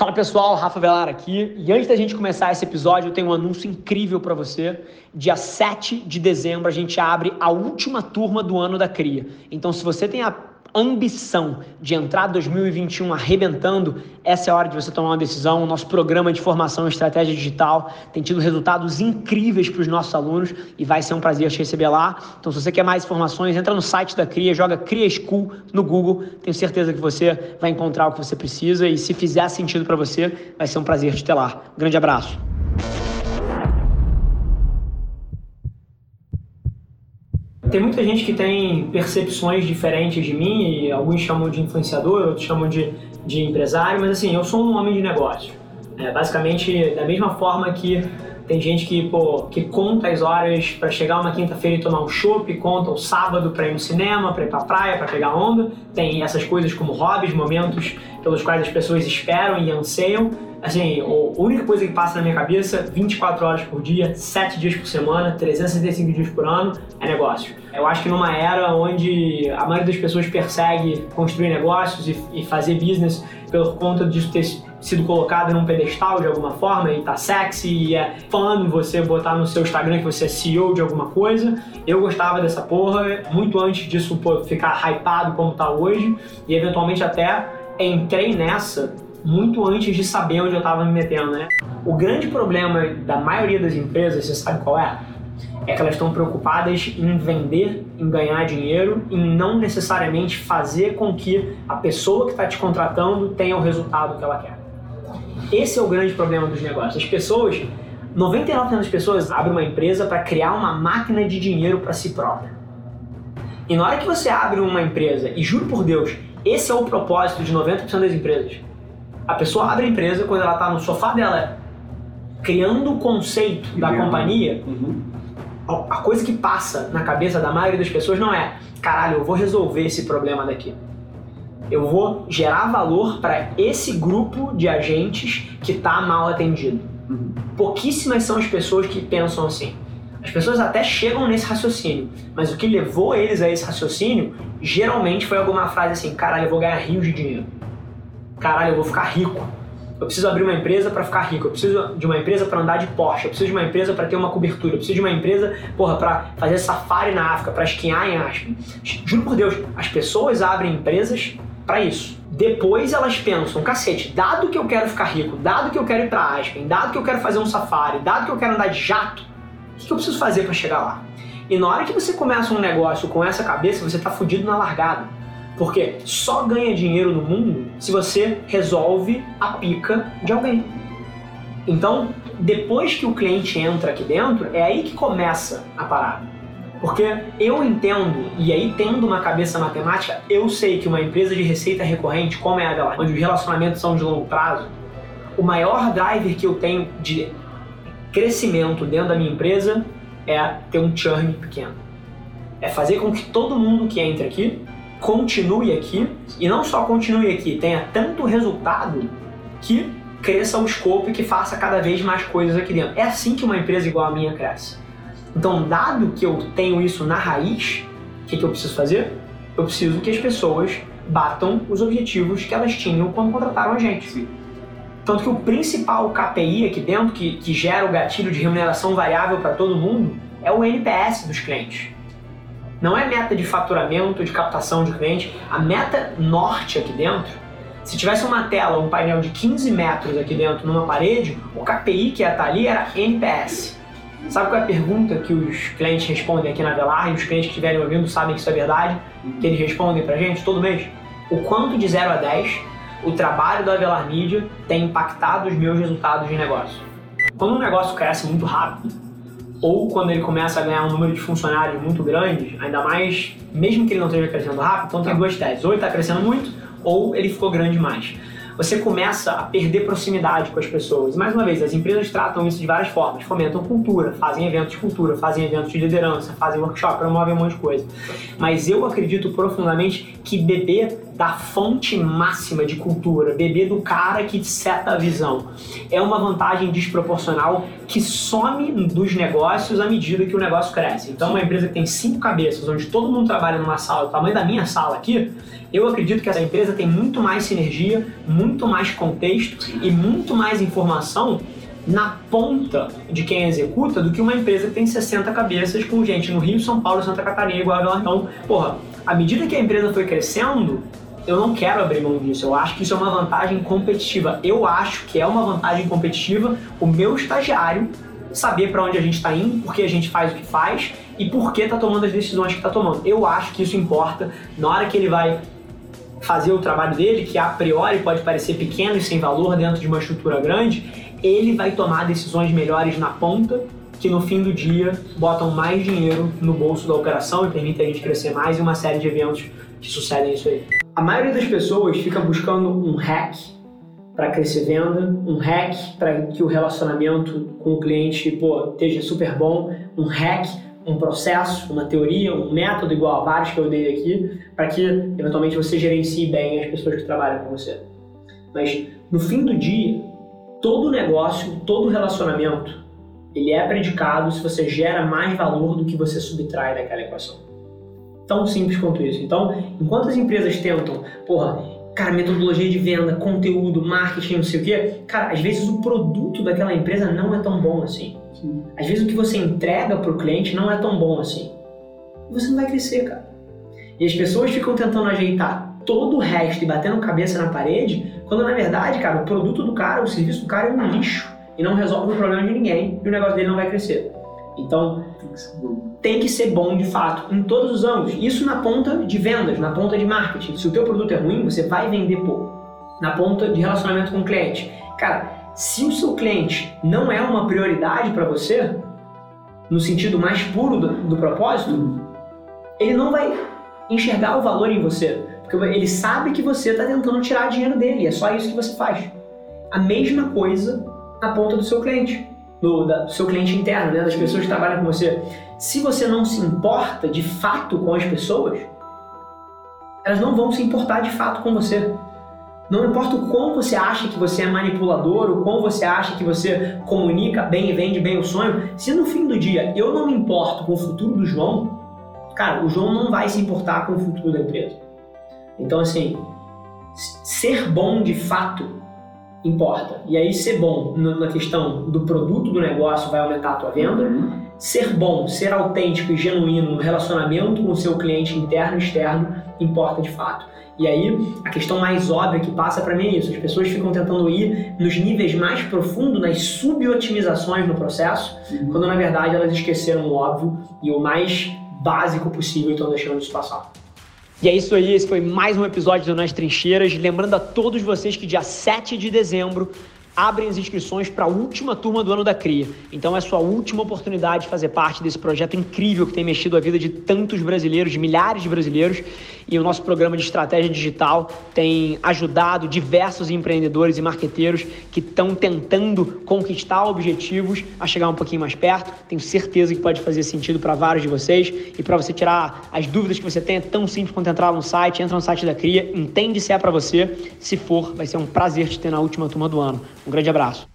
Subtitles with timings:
[0.00, 1.52] Fala pessoal, Rafa Velar aqui.
[1.58, 4.80] E antes da gente começar esse episódio, eu tenho um anúncio incrível para você.
[5.14, 9.26] Dia 7 de dezembro a gente abre a última turma do ano da CRIA.
[9.50, 10.34] Então, se você tem a
[10.74, 15.62] ambição de entrar 2021 arrebentando, essa é a hora de você tomar uma decisão.
[15.62, 20.14] O nosso programa de formação em estratégia digital tem tido resultados incríveis para os nossos
[20.14, 22.18] alunos e vai ser um prazer te receber lá.
[22.38, 25.82] Então, se você quer mais informações, entra no site da CRIA, joga CRIA School no
[25.82, 26.24] Google.
[26.42, 29.96] Tenho certeza que você vai encontrar o que você precisa e se fizer sentido para
[29.96, 31.62] você, vai ser um prazer te ter lá.
[31.76, 32.49] Grande abraço.
[37.70, 42.44] Tem muita gente que tem percepções diferentes de mim, e alguns chamam de influenciador, outros
[42.44, 42.92] chamam de,
[43.24, 45.52] de empresário, mas assim, eu sou um homem de negócio.
[45.96, 48.02] É, basicamente, da mesma forma que
[48.48, 52.08] tem gente que, pô, que conta as horas para chegar uma quinta-feira e tomar um
[52.08, 55.70] chopp, conta o sábado para ir no cinema, para ir pra praia, para pegar onda.
[55.94, 60.32] Tem essas coisas como hobbies, momentos pelos quais as pessoas esperam e anseiam.
[60.62, 61.04] Assim, a
[61.40, 65.32] única coisa que passa na minha cabeça, 24 horas por dia, 7 dias por semana,
[65.32, 67.54] 365 dias por ano, é negócio.
[67.72, 72.44] Eu acho que numa era onde a maioria das pessoas persegue construir negócios e, e
[72.44, 74.44] fazer business por conta disso ter
[74.80, 79.34] sido colocado num pedestal de alguma forma e tá sexy e é fã você botar
[79.34, 81.62] no seu Instagram que você é CEO de alguma coisa.
[81.86, 86.16] Eu gostava dessa porra muito antes disso pô, ficar hypado como tá hoje
[86.48, 91.48] e eventualmente até entrei nessa muito antes de saber onde eu estava me metendo, né?
[91.84, 94.98] O grande problema da maioria das empresas, você sabe qual é?
[95.66, 101.14] É que elas estão preocupadas em vender, em ganhar dinheiro, em não necessariamente fazer com
[101.14, 104.58] que a pessoa que está te contratando tenha o resultado que ela quer.
[105.52, 107.02] Esse é o grande problema dos negócios.
[107.02, 107.60] As pessoas,
[108.16, 112.52] 99% das pessoas abrem uma empresa para criar uma máquina de dinheiro para si própria.
[113.68, 116.84] E na hora que você abre uma empresa, e juro por Deus, esse é o
[116.84, 118.69] propósito de 90% das empresas.
[119.30, 121.58] A pessoa abre a empresa quando ela está no sofá dela,
[122.42, 124.62] criando o conceito da companhia.
[124.66, 125.02] Uhum.
[125.68, 129.36] A coisa que passa na cabeça da maioria das pessoas não é, caralho, eu vou
[129.36, 130.74] resolver esse problema daqui
[131.70, 136.80] eu vou gerar valor para esse grupo de agentes que está mal atendido.
[137.08, 137.32] Uhum.
[137.56, 139.74] Pouquíssimas são as pessoas que pensam assim.
[140.22, 145.26] As pessoas até chegam nesse raciocínio, mas o que levou eles a esse raciocínio geralmente
[145.26, 147.44] foi alguma frase assim: caralho, eu vou ganhar rios de dinheiro.
[148.40, 149.46] Caralho, eu vou ficar rico.
[150.00, 151.46] Eu preciso abrir uma empresa para ficar rico.
[151.46, 153.26] Eu preciso de uma empresa para andar de Porsche.
[153.26, 154.72] Eu preciso de uma empresa para ter uma cobertura.
[154.72, 158.56] Eu preciso de uma empresa, porra, para fazer safari na África, para esquiar em Aspen.
[158.82, 162.18] Juro por Deus, as pessoas abrem empresas para isso.
[162.30, 166.08] Depois elas pensam, cacete, dado que eu quero ficar rico, dado que eu quero ir
[166.08, 168.80] para Aspen, dado que eu quero fazer um safari, dado que eu quero andar de
[168.80, 169.22] jato,
[169.74, 171.02] o que eu preciso fazer para chegar lá?
[171.50, 174.56] E na hora que você começa um negócio com essa cabeça, você tá fudido na
[174.56, 175.08] largada.
[175.56, 180.64] Porque só ganha dinheiro no mundo se você resolve a pica de alguém.
[181.66, 186.40] Então, depois que o cliente entra aqui dentro, é aí que começa a parada.
[186.80, 187.04] Porque
[187.38, 191.84] eu entendo, e aí tendo uma cabeça matemática, eu sei que uma empresa de receita
[191.84, 194.66] recorrente, como é a dela, onde os relacionamentos são de longo prazo,
[195.36, 197.28] o maior driver que eu tenho de
[198.12, 199.84] crescimento dentro da minha empresa
[200.26, 201.74] é ter um churn pequeno.
[202.62, 204.62] É fazer com que todo mundo que entra aqui
[205.00, 209.10] continue aqui e não só continue aqui, tenha tanto resultado
[209.60, 209.90] que
[210.22, 212.98] cresça o escopo e que faça cada vez mais coisas aqui dentro.
[212.98, 214.78] É assim que uma empresa igual a minha cresce.
[215.34, 217.84] Então, dado que eu tenho isso na raiz,
[218.24, 219.12] o que, que eu preciso fazer?
[219.56, 220.78] Eu preciso que as pessoas
[221.08, 224.08] batam os objetivos que elas tinham quando contrataram a gente.
[224.08, 224.28] Sim.
[225.04, 229.38] Tanto que o principal KPI aqui dentro, que, que gera o gatilho de remuneração variável
[229.38, 231.88] para todo mundo, é o NPS dos clientes.
[232.80, 235.38] Não é meta de faturamento, de captação de cliente.
[235.50, 237.30] A meta norte aqui dentro,
[237.84, 242.12] se tivesse uma tela, um painel de 15 metros aqui dentro numa parede, o KPI
[242.12, 243.78] que ia estar ali era NPS.
[244.28, 247.46] Sabe qual é a pergunta que os clientes respondem aqui na Velar e os clientes
[247.46, 248.96] que estiverem ouvindo sabem que isso é verdade?
[249.40, 250.86] Que eles respondem pra gente todo mês?
[251.30, 252.60] O quanto de 0 a 10
[253.02, 256.80] o trabalho da Avelar Media tem impactado os meus resultados de negócio?
[257.36, 258.94] Quando um negócio cresce muito rápido,
[259.60, 263.86] ou quando ele começa a ganhar um número de funcionários muito grande, ainda mais, mesmo
[263.86, 265.64] que ele não esteja crescendo rápido, então tem duas teses.
[265.64, 266.50] Ou ele está crescendo muito,
[266.82, 268.14] ou ele ficou grande demais
[268.60, 271.14] você começa a perder proximidade com as pessoas.
[271.14, 274.72] E mais uma vez, as empresas tratam isso de várias formas, fomentam cultura, fazem eventos
[274.72, 277.86] de cultura, fazem eventos de liderança, fazem workshop, promovem um monte de coisa.
[278.38, 284.42] Mas eu acredito profundamente que beber da fonte máxima de cultura, beber do cara que
[284.42, 285.48] seta a visão,
[285.90, 291.10] é uma vantagem desproporcional que some dos negócios à medida que o negócio cresce.
[291.10, 294.32] Então, uma empresa que tem cinco cabeças, onde todo mundo trabalha numa sala do tamanho
[294.32, 295.30] da minha sala aqui,
[295.70, 300.62] eu acredito que essa empresa tem muito mais sinergia, muito mais contexto e muito mais
[300.62, 301.38] informação
[301.86, 306.32] na ponta de quem executa do que uma empresa que tem 60 cabeças com gente
[306.32, 309.92] no Rio, São Paulo, Santa Catarina a Belo Então, porra, à medida que a empresa
[309.92, 310.82] foi crescendo,
[311.30, 312.46] eu não quero abrir mão disso.
[312.46, 314.40] Eu acho que isso é uma vantagem competitiva.
[314.42, 317.88] Eu acho que é uma vantagem competitiva o meu estagiário
[318.32, 320.92] saber para onde a gente está indo, por que a gente faz o que faz
[321.18, 323.02] e por que está tomando as decisões que está tomando.
[323.04, 325.40] Eu acho que isso importa na hora que ele vai
[326.20, 329.86] fazer o trabalho dele, que a priori pode parecer pequeno e sem valor dentro de
[329.86, 333.60] uma estrutura grande, ele vai tomar decisões melhores na ponta
[333.98, 337.88] que no fim do dia botam mais dinheiro no bolso da operação e permitem a
[337.92, 339.44] gente crescer mais e uma série de eventos
[339.80, 340.64] que sucedem isso aí.
[341.00, 343.34] A maioria das pessoas fica buscando um hack
[344.14, 349.34] para crescer venda, um hack para que o relacionamento com o cliente pô, esteja super
[349.34, 350.46] bom, um hack,
[350.84, 354.84] um processo, uma teoria, um método igual a vários que eu dei aqui, para que
[354.84, 357.80] eventualmente você gerencie bem as pessoas que trabalham com você.
[358.52, 360.02] Mas no fim do dia,
[360.60, 362.78] todo negócio, todo relacionamento,
[363.34, 367.49] ele é predicado se você gera mais valor do que você subtrai daquela equação.
[368.30, 369.20] Tão simples quanto isso.
[369.20, 371.64] Então, enquanto as empresas tentam, porra,
[371.96, 376.44] cara, metodologia de venda, conteúdo, marketing, não sei o quê, cara, às vezes o produto
[376.44, 378.16] daquela empresa não é tão bom assim.
[378.32, 378.62] Sim.
[378.78, 381.50] Às vezes o que você entrega para o cliente não é tão bom assim.
[382.30, 383.28] E você não vai crescer, cara.
[383.98, 388.44] E as pessoas ficam tentando ajeitar todo o resto e batendo cabeça na parede, quando
[388.44, 391.28] na verdade, cara, o produto do cara, o serviço do cara é um lixo
[391.58, 394.12] e não resolve o problema de ninguém e o negócio dele não vai crescer.
[394.60, 395.04] Então,
[396.02, 398.22] tem que ser bom de fato em todos os âmbitos.
[398.22, 400.56] Isso na ponta de vendas, na ponta de marketing.
[400.56, 402.58] Se o teu produto é ruim, você vai vender pouco.
[403.00, 404.72] Na ponta de relacionamento com o cliente.
[404.98, 408.76] Cara, se o seu cliente não é uma prioridade para você,
[409.68, 412.00] no sentido mais puro do, do propósito,
[412.78, 413.38] ele não vai
[413.88, 415.24] enxergar o valor em você.
[415.42, 418.06] Porque ele sabe que você está tentando tirar dinheiro dele.
[418.06, 419.10] É só isso que você faz.
[419.70, 420.84] A mesma coisa
[421.20, 422.29] na ponta do seu cliente
[422.60, 425.22] do, da, do seu cliente interno, né, das pessoas que trabalham com você.
[425.58, 428.60] Se você não se importa de fato com as pessoas,
[430.04, 431.94] elas não vão se importar de fato com você.
[432.70, 436.22] Não importa o quão você acha que você é manipulador, o quão você acha que
[436.22, 440.06] você comunica bem e vende bem o sonho, se no fim do dia eu não
[440.06, 441.80] me importo com o futuro do João,
[442.36, 444.76] cara, o João não vai se importar com o futuro da empresa.
[445.58, 446.16] Então, assim,
[446.94, 448.80] ser bom de fato
[449.44, 450.02] importa.
[450.06, 454.02] E aí ser bom na questão do produto do negócio vai aumentar a tua venda.
[454.02, 454.40] Uhum.
[454.58, 459.42] Ser bom, ser autêntico e genuíno no relacionamento com o seu cliente interno e externo
[459.58, 460.44] importa de fato.
[460.78, 463.30] E aí, a questão mais óbvia que passa para mim é isso.
[463.30, 468.68] As pessoas ficam tentando ir nos níveis mais profundos, nas subotimizações no processo, uhum.
[468.70, 471.50] quando na verdade elas esqueceram o óbvio e o mais
[471.80, 473.70] básico possível e estão deixando isso passar.
[474.42, 476.94] E é isso aí, esse foi mais um episódio do Nas Trincheiras.
[476.94, 479.70] Lembrando a todos vocês que dia 7 de dezembro
[480.20, 482.66] abrem as inscrições para a última turma do ano da CRIA.
[482.92, 486.60] Então é sua última oportunidade de fazer parte desse projeto incrível que tem mexido a
[486.60, 489.02] vida de tantos brasileiros, de milhares de brasileiros.
[489.48, 495.34] E o nosso programa de estratégia digital tem ajudado diversos empreendedores e marqueteiros que estão
[495.34, 498.92] tentando conquistar objetivos a chegar um pouquinho mais perto.
[499.08, 501.52] Tenho certeza que pode fazer sentido para vários de vocês.
[501.76, 504.62] E para você tirar as dúvidas que você tem, é tão simples quanto entrar no
[504.62, 507.18] site, entra no site da CRIA, entende se é para você.
[507.40, 509.80] Se for, vai ser um prazer te ter na última turma do ano.
[510.10, 510.69] Um grande abraço.